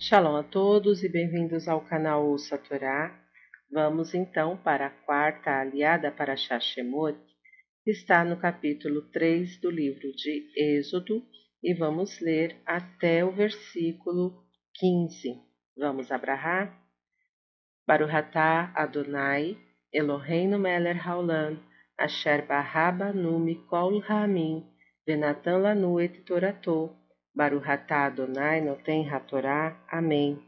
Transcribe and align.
Shalom 0.00 0.36
a 0.36 0.44
todos 0.44 1.02
e 1.02 1.08
bem-vindos 1.08 1.66
ao 1.66 1.80
canal 1.80 2.24
Ouça 2.24 2.56
Torá. 2.56 3.12
Vamos 3.68 4.14
então 4.14 4.56
para 4.56 4.86
a 4.86 4.90
quarta 4.90 5.50
aliada 5.50 6.12
para 6.12 6.36
Shashemot, 6.36 7.18
que 7.82 7.90
está 7.90 8.24
no 8.24 8.36
capítulo 8.36 9.02
3 9.10 9.60
do 9.60 9.68
livro 9.68 10.12
de 10.12 10.52
Êxodo, 10.56 11.20
e 11.60 11.74
vamos 11.74 12.20
ler 12.20 12.62
até 12.64 13.24
o 13.24 13.32
versículo 13.32 14.40
15. 14.74 15.34
Vamos 15.76 16.12
abrahar? 16.12 16.80
Baruhatá 17.84 18.72
Adonai, 18.76 19.58
Eloheinu 19.92 20.60
Meler 20.60 21.04
Haolam, 21.04 21.58
Asher 21.98 22.46
Barraba 22.46 23.12
Numi 23.12 23.56
Kol 23.66 23.98
Ramin, 23.98 24.64
Venatan 25.04 25.58
Lanu 25.58 26.00
Et 26.00 26.22
Toratô, 26.24 26.94
Baruhatá 27.38 28.06
Adonai 28.06 28.60
Noten 28.60 29.08
Hatorá. 29.08 29.80
Amém. 29.88 30.42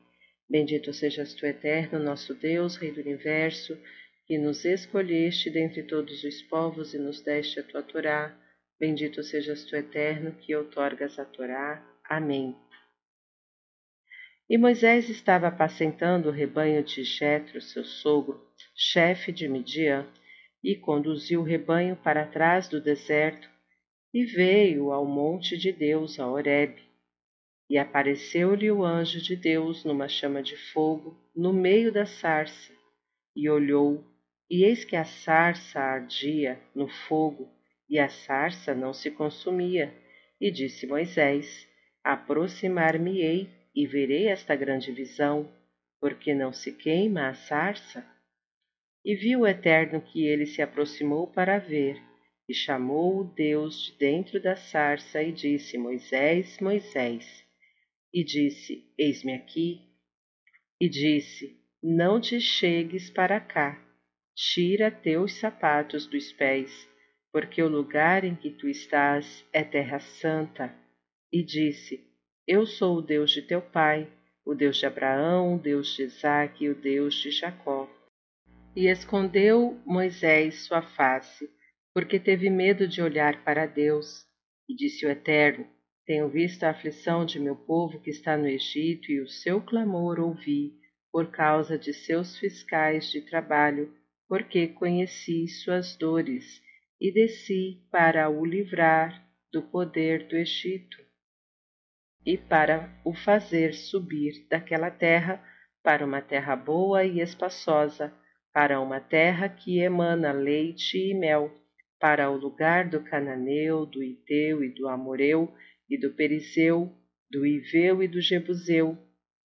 Bendito 0.49 0.93
sejas 0.93 1.33
tu, 1.35 1.47
eterno, 1.47 2.01
nosso 2.01 2.35
Deus, 2.35 2.75
Rei 2.75 2.91
do 2.91 3.01
Universo, 3.01 3.79
que 4.27 4.37
nos 4.37 4.65
escolheste 4.65 5.51
dentre 5.51 5.85
todos 5.85 6.25
os 6.25 6.43
povos 6.43 6.93
e 6.93 6.99
nos 6.99 7.21
deste 7.21 7.61
a 7.61 7.63
tua 7.63 7.85
Torá. 7.85 8.37
Bendito 8.77 9.23
sejas 9.23 9.65
tu, 9.67 9.77
eterno, 9.77 10.33
que 10.33 10.53
outorgas 10.53 11.17
a 11.17 11.25
Torá. 11.25 11.81
Amém. 12.09 12.57
E 14.49 14.59
Moisés 14.59 15.09
estava 15.09 15.47
apacentando 15.47 16.29
o 16.29 16.33
rebanho 16.33 16.83
de 16.83 17.05
Jetro, 17.05 17.61
seu 17.61 17.85
sogro, 17.85 18.45
chefe 18.75 19.31
de 19.31 19.47
Midian, 19.47 20.09
e 20.61 20.75
conduziu 20.75 21.43
o 21.43 21.45
rebanho 21.45 21.95
para 21.95 22.27
trás 22.27 22.69
do 22.69 22.81
deserto 22.81 23.49
e 24.13 24.25
veio 24.25 24.93
ao 24.93 25.05
monte 25.05 25.57
de 25.57 25.73
Deus, 25.73 26.19
a 26.19 26.27
Horebe. 26.27 26.83
E 27.69 27.79
apareceu-lhe 27.79 28.71
o 28.71 28.85
anjo 28.85 29.21
de 29.21 29.37
Deus 29.37 29.85
numa 29.85 30.09
chama 30.09 30.43
de 30.43 30.57
fogo, 30.73 31.17
no 31.35 31.53
meio 31.53 31.93
da 31.93 32.05
sarça. 32.05 32.73
E 33.37 33.49
olhou, 33.49 34.05
e 34.51 34.65
eis 34.65 34.85
que 34.85 34.97
a 34.97 35.05
sarça 35.05 35.79
ardia 35.79 36.61
no 36.75 36.89
fogo, 36.89 37.49
e 37.89 37.99
a 37.99 38.09
sarça 38.09 38.75
não 38.75 38.93
se 38.93 39.11
consumia. 39.13 39.95
E 40.41 40.51
disse 40.51 40.87
Moisés: 40.87 41.69
Aproximar-me-ei 42.03 43.49
e 43.73 43.87
verei 43.87 44.27
esta 44.27 44.57
grande 44.57 44.91
visão, 44.91 45.49
porque 46.01 46.35
não 46.35 46.53
se 46.53 46.73
queima 46.73 47.29
a 47.29 47.35
sarça? 47.35 48.05
E 49.05 49.15
viu 49.15 49.41
o 49.41 49.47
Eterno 49.47 50.01
que 50.01 50.27
ele 50.27 50.47
se 50.47 50.61
aproximou 50.61 51.29
para 51.29 51.59
ver, 51.59 52.03
e 52.51 52.55
chamou 52.55 53.21
o 53.21 53.25
Deus 53.25 53.81
de 53.81 53.97
dentro 53.97 54.43
da 54.43 54.57
sarça 54.57 55.23
e 55.23 55.31
disse: 55.31 55.79
Moisés, 55.79 56.59
Moisés. 56.59 57.47
E 58.13 58.25
disse: 58.25 58.93
Eis-me 58.99 59.35
aqui. 59.35 59.81
E 60.81 60.89
disse: 60.89 61.57
Não 61.81 62.21
te 62.21 62.41
chegues 62.41 63.09
para 63.09 63.39
cá, 63.39 63.81
tira 64.35 64.91
teus 64.91 65.35
sapatos 65.35 66.09
dos 66.09 66.33
pés, 66.33 66.89
porque 67.33 67.63
o 67.63 67.69
lugar 67.69 68.25
em 68.25 68.35
que 68.35 68.51
tu 68.51 68.69
estás 68.69 69.47
é 69.53 69.63
terra 69.63 70.01
santa. 70.01 70.75
E 71.33 71.45
disse: 71.45 72.05
Eu 72.49 72.67
sou 72.67 72.97
o 72.97 73.03
Deus 73.03 73.31
de 73.31 73.43
teu 73.43 73.63
pai, 73.63 74.13
o 74.45 74.57
Deus 74.57 74.77
de 74.79 74.87
Abraão, 74.87 75.55
o 75.55 75.59
Deus 75.61 75.95
de 75.95 76.03
Isaque 76.03 76.65
e 76.65 76.69
o 76.69 76.75
Deus 76.75 77.15
de 77.15 77.31
Jacó. 77.31 77.89
E 78.75 78.89
escondeu 78.89 79.81
Moisés 79.87 80.65
sua 80.65 80.83
face 80.83 81.49
porque 81.93 82.19
teve 82.21 82.49
medo 82.49 82.87
de 82.87 83.03
olhar 83.03 83.43
para 83.45 83.67
Deus. 83.67 84.25
E 84.69 84.75
disse 84.75 85.05
o 85.05 85.11
Eterno: 85.11 85.67
Tenho 86.07 86.29
visto 86.29 86.65
a 86.65 86.71
aflição 86.71 87.25
de 87.25 87.41
meu 87.41 87.57
povo 87.57 88.01
que 88.01 88.11
está 88.11 88.37
no 88.37 88.47
Egito 88.47 89.11
e 89.11 89.21
o 89.21 89.29
seu 89.29 89.61
clamor 89.61 90.21
ouvi 90.21 90.75
por 91.13 91.31
causa 91.31 91.77
de 91.77 91.93
seus 91.93 92.39
fiscais 92.39 93.11
de 93.11 93.21
trabalho, 93.23 93.93
porque 94.29 94.69
conheci 94.69 95.49
suas 95.49 95.97
dores 95.97 96.63
e 97.01 97.13
desci 97.13 97.83
para 97.91 98.29
o 98.29 98.45
livrar 98.45 99.27
do 99.53 99.63
poder 99.63 100.29
do 100.29 100.37
Egito 100.37 100.99
e 102.25 102.37
para 102.37 102.93
o 103.05 103.13
fazer 103.13 103.75
subir 103.75 104.47
daquela 104.49 104.91
terra 104.91 105.43
para 105.83 106.05
uma 106.05 106.21
terra 106.21 106.55
boa 106.55 107.05
e 107.05 107.21
espaçosa, 107.21 108.13
para 108.53 108.81
uma 108.81 109.01
terra 109.01 109.49
que 109.49 109.81
emana 109.81 110.31
leite 110.31 110.99
e 110.99 111.15
mel 111.15 111.51
para 112.01 112.31
o 112.31 112.37
lugar 112.37 112.89
do 112.89 113.01
Cananeu, 113.01 113.85
do 113.85 114.03
Iteu 114.03 114.65
e 114.65 114.71
do 114.71 114.89
Amoreu, 114.89 115.53
e 115.89 115.99
do 115.99 116.11
Perizeu, 116.11 116.91
do 117.31 117.47
Iveu 117.47 118.03
e 118.03 118.09
do 118.09 118.23
Jebuseu. 118.23 118.97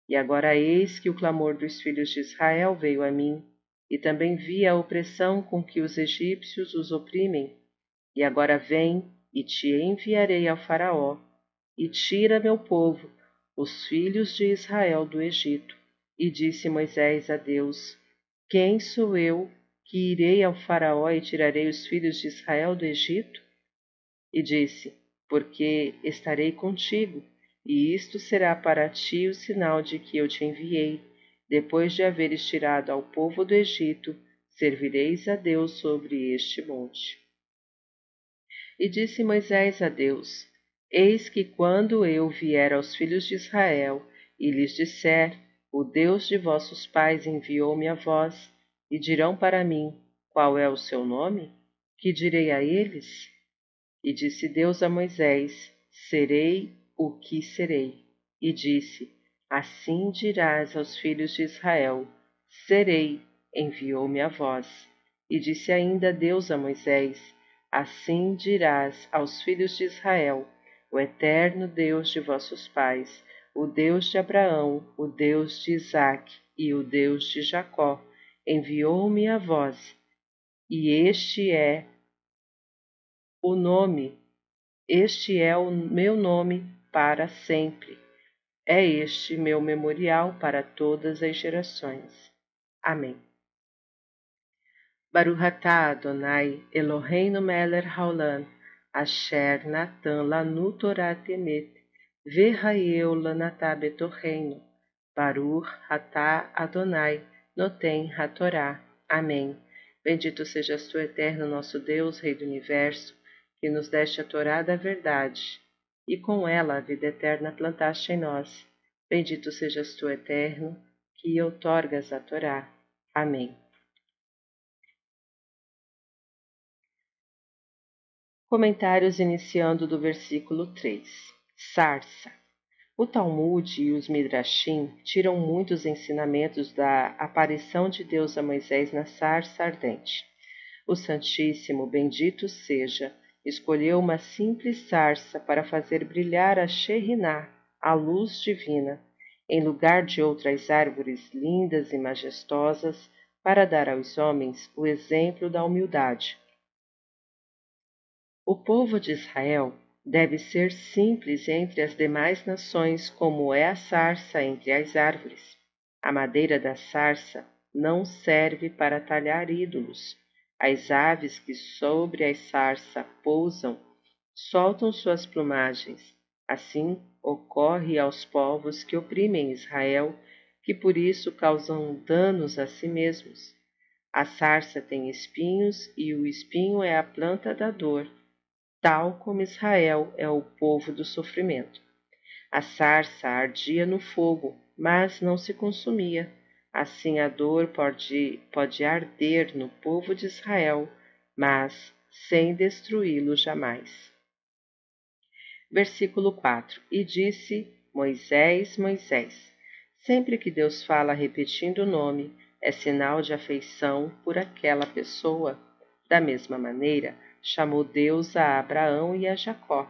E 0.08 0.14
agora 0.14 0.54
eis 0.54 1.00
que 1.00 1.10
o 1.10 1.14
clamor 1.14 1.56
dos 1.56 1.82
filhos 1.82 2.10
de 2.10 2.20
Israel 2.20 2.76
veio 2.76 3.02
a 3.02 3.10
mim, 3.10 3.44
e 3.90 3.98
também 3.98 4.36
vi 4.36 4.64
a 4.66 4.76
opressão 4.76 5.42
com 5.42 5.62
que 5.62 5.80
os 5.80 5.98
egípcios 5.98 6.74
os 6.74 6.92
oprimem. 6.92 7.56
E 8.14 8.22
agora 8.22 8.56
vem, 8.56 9.04
e 9.32 9.42
te 9.42 9.68
enviarei 9.68 10.46
ao 10.46 10.56
Faraó, 10.56 11.18
e 11.76 11.88
tira 11.88 12.38
meu 12.38 12.56
povo, 12.56 13.10
os 13.56 13.86
filhos 13.88 14.36
de 14.36 14.46
Israel 14.46 15.04
do 15.04 15.20
Egito. 15.20 15.76
E 16.16 16.30
disse 16.30 16.68
Moisés 16.68 17.28
a 17.28 17.36
Deus: 17.36 17.98
Quem 18.48 18.78
sou 18.78 19.16
eu 19.16 19.50
que 19.84 20.12
irei 20.12 20.42
ao 20.42 20.54
Faraó 20.54 21.10
e 21.10 21.20
tirarei 21.20 21.68
os 21.68 21.86
filhos 21.86 22.20
de 22.20 22.28
Israel 22.28 22.74
do 22.74 22.84
Egito? 22.84 23.42
E 24.32 24.42
disse: 24.42 24.92
Porque 25.28 25.94
estarei 26.02 26.52
contigo, 26.52 27.22
e 27.64 27.94
isto 27.94 28.18
será 28.18 28.54
para 28.56 28.88
ti 28.88 29.28
o 29.28 29.34
sinal 29.34 29.82
de 29.82 29.98
que 29.98 30.16
eu 30.16 30.26
te 30.26 30.44
enviei. 30.44 31.00
Depois 31.48 31.92
de 31.92 32.02
haveres 32.02 32.46
tirado 32.46 32.90
ao 32.90 33.02
povo 33.02 33.44
do 33.44 33.54
Egito, 33.54 34.16
servireis 34.50 35.28
a 35.28 35.36
Deus 35.36 35.72
sobre 35.72 36.34
este 36.34 36.62
monte. 36.62 37.18
E 38.78 38.88
disse 38.88 39.22
Moisés 39.22 39.82
a 39.82 39.88
Deus: 39.88 40.48
Eis 40.90 41.28
que 41.28 41.44
quando 41.44 42.04
eu 42.04 42.28
vier 42.28 42.72
aos 42.72 42.94
filhos 42.94 43.26
de 43.26 43.34
Israel 43.34 44.04
e 44.38 44.50
lhes 44.50 44.74
disser: 44.74 45.38
O 45.70 45.84
Deus 45.84 46.26
de 46.26 46.38
vossos 46.38 46.86
pais 46.86 47.26
enviou-me 47.26 47.86
a 47.88 47.94
vós, 47.94 48.52
e 48.90 48.98
dirão 48.98 49.36
para 49.36 49.64
mim: 49.64 49.92
Qual 50.30 50.58
é 50.58 50.68
o 50.68 50.76
seu 50.76 51.04
nome? 51.04 51.52
Que 51.98 52.12
direi 52.12 52.50
a 52.50 52.62
eles? 52.62 53.30
E 54.02 54.12
disse 54.12 54.48
Deus 54.48 54.82
a 54.82 54.88
Moisés: 54.88 55.72
Serei 56.08 56.72
o 56.96 57.18
que 57.18 57.42
serei. 57.42 58.04
E 58.40 58.52
disse: 58.52 59.10
Assim 59.48 60.10
dirás 60.10 60.76
aos 60.76 60.98
filhos 60.98 61.34
de 61.34 61.44
Israel: 61.44 62.06
Serei, 62.66 63.20
enviou-me 63.54 64.20
a 64.20 64.28
vós. 64.28 64.88
E 65.30 65.38
disse 65.38 65.72
ainda 65.72 66.12
Deus 66.12 66.50
a 66.50 66.56
Moisés: 66.56 67.34
Assim 67.72 68.34
dirás 68.34 69.08
aos 69.10 69.42
filhos 69.42 69.76
de 69.76 69.84
Israel: 69.84 70.46
O 70.92 71.00
eterno 71.00 71.66
Deus 71.66 72.10
de 72.10 72.20
vossos 72.20 72.68
pais, 72.68 73.24
o 73.54 73.66
Deus 73.66 74.10
de 74.10 74.18
Abraão, 74.18 74.86
o 74.96 75.06
Deus 75.06 75.62
de 75.62 75.74
Isaque 75.74 76.36
e 76.58 76.74
o 76.74 76.82
Deus 76.82 77.24
de 77.24 77.42
Jacó, 77.42 78.00
enviou-me 78.46 79.28
a 79.28 79.38
vós, 79.38 79.96
e 80.70 80.90
este 81.08 81.50
é 81.50 81.86
o 83.42 83.54
nome, 83.54 84.18
este 84.88 85.38
é 85.38 85.56
o 85.56 85.70
meu 85.70 86.16
nome 86.16 86.66
para 86.92 87.28
sempre. 87.28 87.98
É 88.66 88.82
este 88.82 89.36
meu 89.36 89.60
memorial 89.60 90.38
para 90.40 90.62
todas 90.62 91.22
as 91.22 91.36
gerações. 91.36 92.32
Amém. 92.82 93.16
Baruhatá 95.12 95.90
Adonai 95.90 96.66
Eloheinu 96.72 97.40
Meler 97.40 97.86
Haolam 97.86 98.46
Asher 98.92 99.68
Natan 99.68 100.22
Lanu 100.22 100.72
Torah 100.72 101.14
Temet 101.14 101.72
Verraeu 102.26 103.14
Lanatá 103.14 103.74
Betorreino 103.76 104.60
Baruch 105.14 105.68
Adonai 106.54 107.24
Notem 107.56 108.12
Hatorá. 108.12 108.84
Amém. 109.08 109.56
Bendito 110.02 110.44
sejas 110.44 110.88
tu, 110.88 110.98
eterno 110.98 111.46
nosso 111.46 111.78
Deus, 111.78 112.18
Rei 112.18 112.34
do 112.34 112.44
Universo, 112.44 113.16
que 113.60 113.70
nos 113.70 113.88
deste 113.88 114.20
a 114.20 114.24
Torá 114.24 114.60
da 114.60 114.74
verdade, 114.74 115.60
e 116.06 116.18
com 116.18 116.48
ela 116.48 116.76
a 116.76 116.80
vida 116.80 117.06
eterna 117.06 117.52
plantaste 117.52 118.12
em 118.12 118.18
nós. 118.18 118.66
Bendito 119.08 119.52
sejas 119.52 119.94
tu, 119.94 120.10
eterno, 120.10 120.76
que 121.16 121.40
outorgas 121.40 122.12
a 122.12 122.18
Torá. 122.18 122.68
Amém. 123.14 123.56
Comentários 128.48 129.20
iniciando 129.20 129.86
do 129.86 129.98
versículo 129.98 130.74
3. 130.74 131.08
Sarsa. 131.56 132.43
O 132.96 133.08
Talmud 133.08 133.82
e 133.82 133.90
os 133.90 134.08
Midrashim 134.08 134.86
tiram 135.02 135.36
muitos 135.36 135.84
ensinamentos 135.84 136.72
da 136.72 137.08
aparição 137.18 137.88
de 137.88 138.04
Deus 138.04 138.38
a 138.38 138.42
Moisés 138.42 138.92
na 138.92 139.04
sarça 139.04 139.64
ardente. 139.64 140.24
O 140.86 140.94
Santíssimo, 140.94 141.88
bendito 141.88 142.48
seja, 142.48 143.12
escolheu 143.44 143.98
uma 143.98 144.18
simples 144.18 144.88
sarça 144.88 145.40
para 145.40 145.64
fazer 145.64 146.04
brilhar 146.04 146.56
a 146.56 146.68
Sheriná, 146.68 147.48
a 147.80 147.94
luz 147.94 148.40
divina, 148.40 149.02
em 149.48 149.60
lugar 149.60 150.06
de 150.06 150.22
outras 150.22 150.70
árvores 150.70 151.34
lindas 151.34 151.92
e 151.92 151.98
majestosas, 151.98 153.10
para 153.42 153.64
dar 153.64 153.88
aos 153.88 154.16
homens 154.16 154.70
o 154.76 154.86
exemplo 154.86 155.50
da 155.50 155.64
humildade. 155.64 156.38
O 158.46 158.54
povo 158.54 159.00
de 159.00 159.10
Israel 159.10 159.74
deve 160.04 160.38
ser 160.38 160.70
simples 160.70 161.48
entre 161.48 161.80
as 161.80 161.96
demais 161.96 162.44
nações, 162.44 163.08
como 163.08 163.54
é 163.54 163.68
a 163.68 163.76
sarça 163.76 164.42
entre 164.42 164.70
as 164.70 164.94
árvores. 164.94 165.56
A 166.02 166.12
madeira 166.12 166.58
da 166.58 166.76
sarça 166.76 167.46
não 167.74 168.04
serve 168.04 168.68
para 168.68 169.00
talhar 169.00 169.50
ídolos. 169.50 170.16
As 170.60 170.90
aves 170.90 171.38
que 171.38 171.54
sobre 171.54 172.24
a 172.24 172.34
sarça 172.34 173.04
pousam 173.22 173.80
soltam 174.34 174.92
suas 174.92 175.24
plumagens. 175.24 176.14
Assim 176.46 177.00
ocorre 177.22 177.98
aos 177.98 178.24
povos 178.24 178.84
que 178.84 178.96
oprimem 178.96 179.52
Israel, 179.52 180.14
que 180.62 180.74
por 180.74 180.96
isso 180.96 181.32
causam 181.32 182.02
danos 182.04 182.58
a 182.58 182.66
si 182.66 182.86
mesmos. 182.86 183.54
A 184.12 184.24
sarça 184.24 184.80
tem 184.80 185.08
espinhos 185.08 185.90
e 185.96 186.14
o 186.14 186.26
espinho 186.26 186.82
é 186.82 186.96
a 186.98 187.02
planta 187.02 187.54
da 187.54 187.70
dor, 187.70 188.08
tal 188.84 189.14
como 189.14 189.40
Israel 189.40 190.12
é 190.18 190.28
o 190.28 190.42
povo 190.42 190.92
do 190.92 191.06
sofrimento. 191.06 191.80
A 192.52 192.60
sarça 192.60 193.26
ardia 193.26 193.86
no 193.86 193.98
fogo, 193.98 194.54
mas 194.76 195.22
não 195.22 195.38
se 195.38 195.54
consumia. 195.54 196.30
Assim 196.70 197.18
a 197.18 197.26
dor 197.26 197.68
pode, 197.68 198.40
pode 198.52 198.84
arder 198.84 199.56
no 199.56 199.70
povo 199.70 200.14
de 200.14 200.26
Israel, 200.26 200.86
mas 201.34 201.94
sem 202.28 202.54
destruí-lo 202.54 203.34
jamais. 203.34 204.12
Versículo 205.72 206.34
4: 206.34 206.82
E 206.92 207.02
disse 207.02 207.66
Moisés, 207.94 208.76
Moisés. 208.76 209.50
Sempre 210.00 210.36
que 210.36 210.50
Deus 210.50 210.84
fala 210.84 211.14
repetindo 211.14 211.78
o 211.78 211.86
nome, 211.86 212.36
é 212.60 212.70
sinal 212.70 213.22
de 213.22 213.32
afeição 213.32 214.12
por 214.22 214.36
aquela 214.36 214.84
pessoa. 214.84 215.58
Da 216.06 216.20
mesma 216.20 216.58
maneira, 216.58 217.16
chamou 217.46 217.84
Deus 217.84 218.34
a 218.36 218.58
Abraão 218.58 219.14
e 219.14 219.28
a 219.28 219.36
Jacó, 219.36 219.86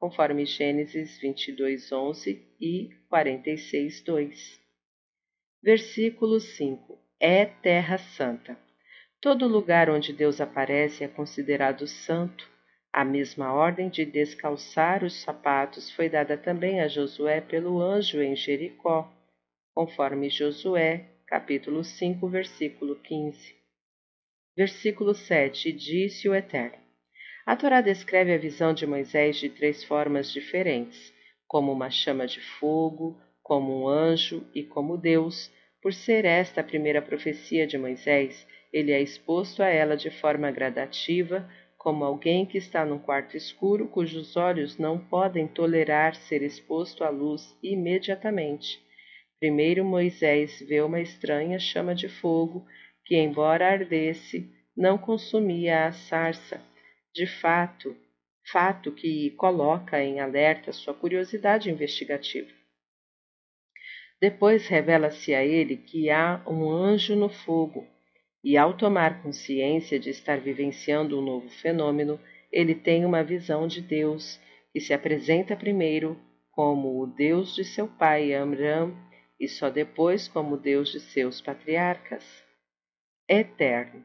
conforme 0.00 0.44
Gênesis 0.44 1.16
22, 1.18 1.92
11 1.92 2.44
e 2.60 2.90
46, 3.08 4.02
2. 4.02 4.60
Versículo 5.62 6.40
5: 6.40 6.98
É 7.20 7.46
terra 7.46 7.96
santa. 7.96 8.58
Todo 9.20 9.46
lugar 9.46 9.88
onde 9.88 10.12
Deus 10.12 10.40
aparece 10.40 11.04
é 11.04 11.08
considerado 11.08 11.86
santo 11.86 12.56
a 12.92 13.04
mesma 13.04 13.52
ordem 13.52 13.90
de 13.90 14.06
descalçar 14.06 15.04
os 15.04 15.20
sapatos 15.20 15.90
foi 15.90 16.08
dada 16.08 16.34
também 16.34 16.80
a 16.80 16.88
Josué 16.88 17.42
pelo 17.42 17.78
anjo 17.78 18.22
em 18.22 18.34
Jericó, 18.34 19.12
conforme 19.74 20.30
Josué, 20.30 21.04
capítulo 21.26 21.84
5, 21.84 22.26
versículo 22.26 22.96
15. 22.96 23.54
Versículo 24.56 25.14
7: 25.14 25.72
Disse 25.72 26.26
o 26.26 26.34
Eterno. 26.34 26.85
A 27.46 27.54
Torá 27.54 27.80
descreve 27.80 28.34
a 28.34 28.38
visão 28.38 28.74
de 28.74 28.84
Moisés 28.88 29.36
de 29.36 29.48
três 29.48 29.84
formas 29.84 30.32
diferentes, 30.32 31.14
como 31.46 31.70
uma 31.70 31.88
chama 31.88 32.26
de 32.26 32.40
fogo, 32.40 33.16
como 33.40 33.82
um 33.82 33.88
anjo 33.88 34.44
e 34.52 34.64
como 34.64 34.98
Deus. 34.98 35.48
Por 35.80 35.94
ser 35.94 36.24
esta 36.24 36.60
a 36.60 36.64
primeira 36.64 37.00
profecia 37.00 37.64
de 37.64 37.78
Moisés, 37.78 38.44
ele 38.72 38.90
é 38.90 39.00
exposto 39.00 39.62
a 39.62 39.68
ela 39.68 39.96
de 39.96 40.10
forma 40.10 40.50
gradativa, 40.50 41.48
como 41.78 42.04
alguém 42.04 42.44
que 42.44 42.58
está 42.58 42.84
num 42.84 42.98
quarto 42.98 43.36
escuro 43.36 43.86
cujos 43.86 44.36
olhos 44.36 44.76
não 44.76 44.98
podem 44.98 45.46
tolerar 45.46 46.16
ser 46.16 46.42
exposto 46.42 47.04
à 47.04 47.10
luz 47.10 47.56
imediatamente. 47.62 48.80
Primeiro 49.38 49.84
Moisés 49.84 50.58
vê 50.66 50.80
uma 50.80 51.00
estranha 51.00 51.60
chama 51.60 51.94
de 51.94 52.08
fogo 52.08 52.66
que, 53.04 53.16
embora 53.16 53.70
ardesse, 53.70 54.50
não 54.76 54.98
consumia 54.98 55.86
a 55.86 55.92
sarça. 55.92 56.60
De 57.16 57.26
fato, 57.26 57.96
fato 58.52 58.92
que 58.92 59.30
coloca 59.38 60.04
em 60.04 60.20
alerta 60.20 60.70
sua 60.70 60.92
curiosidade 60.92 61.70
investigativa. 61.70 62.52
Depois 64.20 64.66
revela-se 64.68 65.34
a 65.34 65.42
ele 65.42 65.78
que 65.78 66.10
há 66.10 66.42
um 66.46 66.70
anjo 66.70 67.16
no 67.16 67.30
fogo, 67.30 67.88
e 68.44 68.58
ao 68.58 68.76
tomar 68.76 69.22
consciência 69.22 69.98
de 69.98 70.10
estar 70.10 70.38
vivenciando 70.38 71.18
um 71.18 71.22
novo 71.22 71.48
fenômeno, 71.48 72.20
ele 72.52 72.74
tem 72.74 73.06
uma 73.06 73.24
visão 73.24 73.66
de 73.66 73.80
Deus 73.80 74.38
que 74.70 74.78
se 74.78 74.92
apresenta 74.92 75.56
primeiro 75.56 76.20
como 76.50 77.00
o 77.00 77.06
Deus 77.06 77.54
de 77.54 77.64
seu 77.64 77.88
pai 77.88 78.34
Amram 78.34 78.94
e 79.40 79.48
só 79.48 79.70
depois 79.70 80.28
como 80.28 80.58
Deus 80.58 80.92
de 80.92 81.00
seus 81.00 81.40
patriarcas. 81.40 82.44
Eterno. 83.26 84.04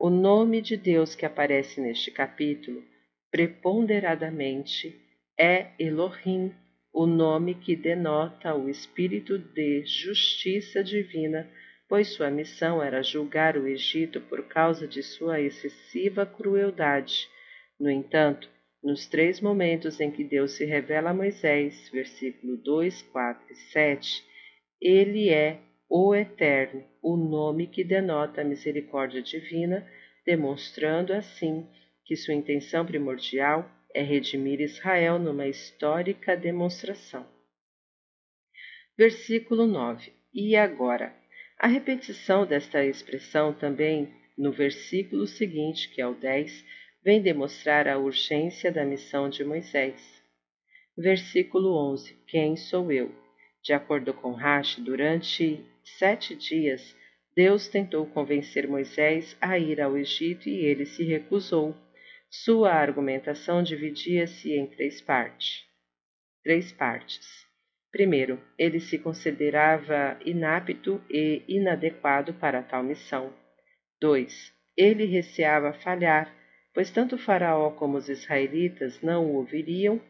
O 0.00 0.08
nome 0.10 0.62
de 0.62 0.76
Deus 0.76 1.14
que 1.14 1.26
aparece 1.26 1.80
neste 1.80 2.10
capítulo, 2.10 2.82
preponderadamente, 3.30 4.98
é 5.38 5.68
Elohim, 5.78 6.52
o 6.92 7.06
nome 7.06 7.54
que 7.54 7.76
denota 7.76 8.54
o 8.54 8.68
espírito 8.68 9.38
de 9.38 9.84
justiça 9.84 10.82
divina 10.82 11.48
pois 11.90 12.06
sua 12.10 12.30
missão 12.30 12.80
era 12.80 13.02
julgar 13.02 13.56
o 13.56 13.66
Egito 13.66 14.20
por 14.20 14.46
causa 14.46 14.86
de 14.86 15.02
sua 15.02 15.40
excessiva 15.40 16.24
crueldade. 16.24 17.28
No 17.80 17.90
entanto, 17.90 18.48
nos 18.80 19.08
três 19.08 19.40
momentos 19.40 20.00
em 20.00 20.08
que 20.08 20.22
Deus 20.22 20.52
se 20.52 20.64
revela 20.64 21.10
a 21.10 21.14
Moisés, 21.14 21.90
versículo 21.92 22.56
2, 22.58 23.02
4 23.02 23.44
e 23.50 23.56
7, 23.56 24.24
ele 24.80 25.30
é 25.30 25.58
o 25.90 26.14
Eterno, 26.14 26.84
o 27.02 27.16
nome 27.16 27.66
que 27.66 27.82
denota 27.82 28.42
a 28.42 28.44
misericórdia 28.44 29.20
divina, 29.20 29.84
demonstrando 30.24 31.12
assim 31.12 31.66
que 32.04 32.14
sua 32.14 32.32
intenção 32.32 32.86
primordial 32.86 33.68
é 33.92 34.00
redimir 34.00 34.60
Israel 34.60 35.18
numa 35.18 35.48
histórica 35.48 36.36
demonstração. 36.36 37.26
Versículo 38.96 39.66
9: 39.66 40.12
E 40.32 40.54
agora, 40.54 41.12
a 41.58 41.66
repetição 41.66 42.46
desta 42.46 42.84
expressão 42.84 43.52
também 43.52 44.14
no 44.38 44.52
versículo 44.52 45.26
seguinte, 45.26 45.88
que 45.88 46.00
é 46.00 46.06
o 46.06 46.14
10, 46.14 46.64
vem 47.02 47.20
demonstrar 47.20 47.88
a 47.88 47.98
urgência 47.98 48.70
da 48.70 48.84
missão 48.84 49.28
de 49.28 49.42
Moisés. 49.42 50.22
Versículo 50.96 51.74
11: 51.92 52.14
Quem 52.28 52.56
sou 52.56 52.92
eu? 52.92 53.19
De 53.62 53.72
acordo 53.72 54.14
com 54.14 54.32
Rashi, 54.32 54.80
durante 54.80 55.64
sete 55.84 56.34
dias, 56.34 56.96
Deus 57.36 57.68
tentou 57.68 58.06
convencer 58.06 58.66
Moisés 58.66 59.36
a 59.40 59.58
ir 59.58 59.80
ao 59.80 59.96
Egito 59.96 60.48
e 60.48 60.64
ele 60.64 60.86
se 60.86 61.04
recusou. 61.04 61.76
Sua 62.28 62.72
argumentação 62.72 63.62
dividia-se 63.62 64.52
em 64.52 64.66
três 64.66 65.00
partes. 65.00 65.64
Três 66.42 66.72
partes. 66.72 67.46
Primeiro, 67.90 68.40
ele 68.58 68.78
se 68.78 68.98
considerava 68.98 70.18
inapto 70.24 71.02
e 71.10 71.42
inadequado 71.48 72.32
para 72.34 72.62
tal 72.62 72.82
missão. 72.82 73.34
2. 74.00 74.52
Ele 74.76 75.04
receava 75.04 75.72
falhar, 75.72 76.32
pois 76.72 76.90
tanto 76.90 77.18
Faraó 77.18 77.70
como 77.72 77.96
os 77.96 78.08
israelitas 78.08 79.00
não 79.02 79.26
o 79.26 79.34
ouviriam. 79.34 80.00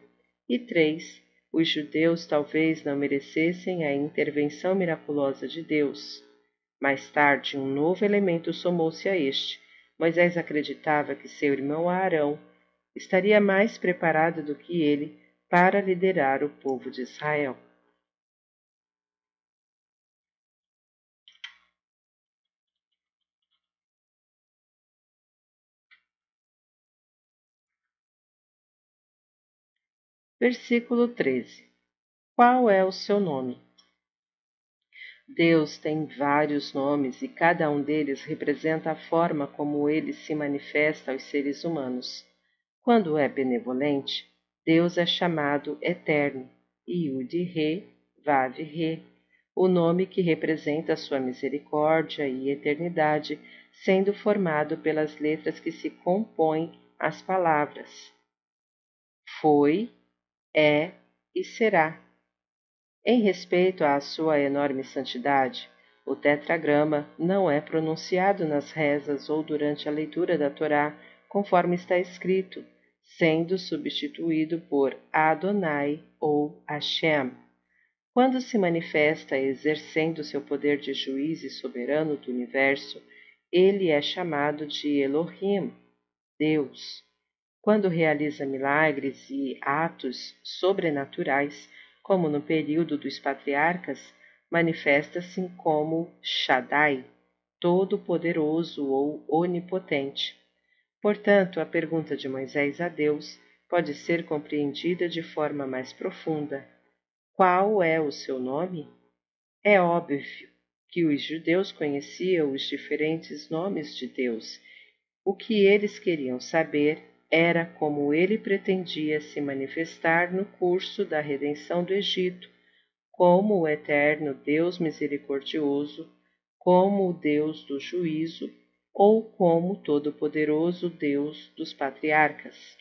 E 0.47 0.59
3. 0.59 1.21
Os 1.53 1.67
judeus 1.67 2.25
talvez 2.25 2.83
não 2.83 2.95
merecessem 2.95 3.85
a 3.85 3.93
intervenção 3.93 4.73
miraculosa 4.73 5.47
de 5.47 5.61
Deus. 5.61 6.23
Mais 6.81 7.09
tarde, 7.11 7.57
um 7.57 7.67
novo 7.67 8.05
elemento 8.05 8.53
somou-se 8.53 9.09
a 9.09 9.17
este. 9.17 9.59
Moisés 9.99 10.37
acreditava 10.37 11.13
que 11.13 11.27
seu 11.27 11.53
irmão 11.53 11.89
Arão 11.89 12.39
estaria 12.95 13.39
mais 13.41 13.77
preparado 13.77 14.41
do 14.41 14.55
que 14.55 14.81
ele 14.81 15.19
para 15.49 15.81
liderar 15.81 16.43
o 16.43 16.49
povo 16.49 16.89
de 16.89 17.01
Israel. 17.01 17.57
Versículo 30.41 31.07
13. 31.07 31.63
Qual 32.35 32.67
é 32.67 32.83
o 32.83 32.91
seu 32.91 33.19
nome? 33.19 33.61
Deus 35.27 35.77
tem 35.77 36.07
vários 36.17 36.73
nomes 36.73 37.21
e 37.21 37.27
cada 37.27 37.69
um 37.69 37.79
deles 37.79 38.23
representa 38.23 38.89
a 38.89 38.95
forma 38.95 39.45
como 39.45 39.87
ele 39.87 40.13
se 40.13 40.33
manifesta 40.33 41.11
aos 41.11 41.21
seres 41.25 41.63
humanos. 41.63 42.25
Quando 42.81 43.19
é 43.19 43.29
benevolente, 43.29 44.27
Deus 44.65 44.97
é 44.97 45.05
chamado 45.05 45.77
Eterno, 45.79 46.49
Yud-Re, 46.87 47.87
Vav-Re, 48.25 49.03
o 49.55 49.67
nome 49.67 50.07
que 50.07 50.23
representa 50.23 50.95
sua 50.95 51.19
misericórdia 51.19 52.27
e 52.27 52.49
eternidade, 52.49 53.39
sendo 53.83 54.11
formado 54.11 54.75
pelas 54.75 55.19
letras 55.19 55.59
que 55.59 55.71
se 55.71 55.91
compõem 55.91 56.81
as 56.97 57.21
palavras. 57.21 58.11
Foi, 59.39 59.91
é 60.55 60.91
e 61.35 61.43
será. 61.43 61.99
Em 63.05 63.21
respeito 63.21 63.83
à 63.83 63.99
sua 63.99 64.39
enorme 64.39 64.83
santidade, 64.83 65.69
o 66.05 66.15
tetragrama 66.15 67.07
não 67.17 67.49
é 67.49 67.61
pronunciado 67.61 68.45
nas 68.45 68.71
rezas 68.71 69.29
ou 69.29 69.41
durante 69.41 69.87
a 69.87 69.91
leitura 69.91 70.37
da 70.37 70.49
Torá, 70.49 70.95
conforme 71.29 71.75
está 71.75 71.97
escrito, 71.97 72.63
sendo 73.17 73.57
substituído 73.57 74.59
por 74.61 74.95
Adonai 75.11 76.03
ou 76.19 76.63
Hashem. 76.67 77.31
Quando 78.13 78.41
se 78.41 78.57
manifesta 78.57 79.37
exercendo 79.37 80.23
seu 80.23 80.41
poder 80.41 80.79
de 80.79 80.93
juiz 80.93 81.43
e 81.43 81.49
soberano 81.49 82.17
do 82.17 82.29
universo, 82.29 83.01
ele 83.51 83.89
é 83.89 84.01
chamado 84.01 84.65
de 84.65 84.99
Elohim, 84.99 85.73
Deus. 86.37 87.03
Quando 87.61 87.87
realiza 87.87 88.43
milagres 88.43 89.29
e 89.29 89.59
atos 89.61 90.35
sobrenaturais, 90.43 91.69
como 92.01 92.27
no 92.27 92.41
período 92.41 92.97
dos 92.97 93.19
patriarcas, 93.19 94.13
manifesta-se 94.49 95.47
como 95.57 96.11
Shaddai, 96.21 97.05
todo-poderoso 97.59 98.87
ou 98.87 99.23
onipotente. 99.29 100.35
Portanto, 100.99 101.61
a 101.61 101.65
pergunta 101.65 102.17
de 102.17 102.27
Moisés 102.27 102.81
a 102.81 102.89
Deus 102.89 103.39
pode 103.69 103.93
ser 103.93 104.25
compreendida 104.25 105.07
de 105.07 105.21
forma 105.21 105.67
mais 105.67 105.93
profunda. 105.93 106.67
Qual 107.33 107.81
é 107.83 108.01
o 108.01 108.11
seu 108.11 108.39
nome? 108.39 108.89
É 109.63 109.79
óbvio 109.79 110.49
que 110.89 111.05
os 111.05 111.21
judeus 111.21 111.71
conheciam 111.71 112.51
os 112.51 112.63
diferentes 112.63 113.49
nomes 113.49 113.95
de 113.95 114.07
Deus. 114.07 114.59
O 115.23 115.35
que 115.35 115.65
eles 115.65 115.99
queriam 115.99 116.39
saber 116.39 117.10
era 117.31 117.65
como 117.65 118.13
ele 118.13 118.37
pretendia 118.37 119.21
se 119.21 119.39
manifestar 119.39 120.33
no 120.33 120.43
curso 120.43 121.05
da 121.05 121.21
redenção 121.21 121.81
do 121.81 121.93
Egito, 121.93 122.49
como 123.09 123.61
o 123.61 123.67
eterno 123.67 124.33
Deus 124.33 124.77
misericordioso, 124.77 126.11
como 126.57 127.09
o 127.09 127.13
Deus 127.13 127.63
do 127.63 127.79
juízo 127.79 128.53
ou 128.93 129.31
como 129.31 129.81
todo-poderoso 129.81 130.89
Deus 130.89 131.47
dos 131.55 131.73
patriarcas. 131.73 132.77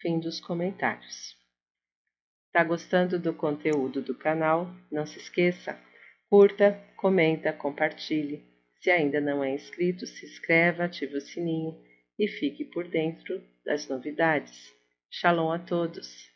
Fim 0.00 0.20
dos 0.20 0.38
comentários. 0.38 1.36
Tá 2.52 2.62
gostando 2.62 3.18
do 3.18 3.34
conteúdo 3.34 4.00
do 4.00 4.14
canal? 4.14 4.72
Não 4.88 5.04
se 5.04 5.18
esqueça, 5.18 5.76
curta, 6.30 6.80
comenta, 6.96 7.52
compartilhe. 7.52 8.44
Se 8.80 8.90
ainda 8.90 9.20
não 9.20 9.42
é 9.42 9.52
inscrito, 9.52 10.06
se 10.06 10.24
inscreva, 10.24 10.84
ative 10.84 11.16
o 11.16 11.20
sininho 11.20 11.74
e 12.18 12.28
fique 12.28 12.64
por 12.64 12.88
dentro 12.88 13.42
das 13.64 13.88
novidades. 13.88 14.72
Shalom 15.10 15.50
a 15.50 15.58
todos! 15.58 16.33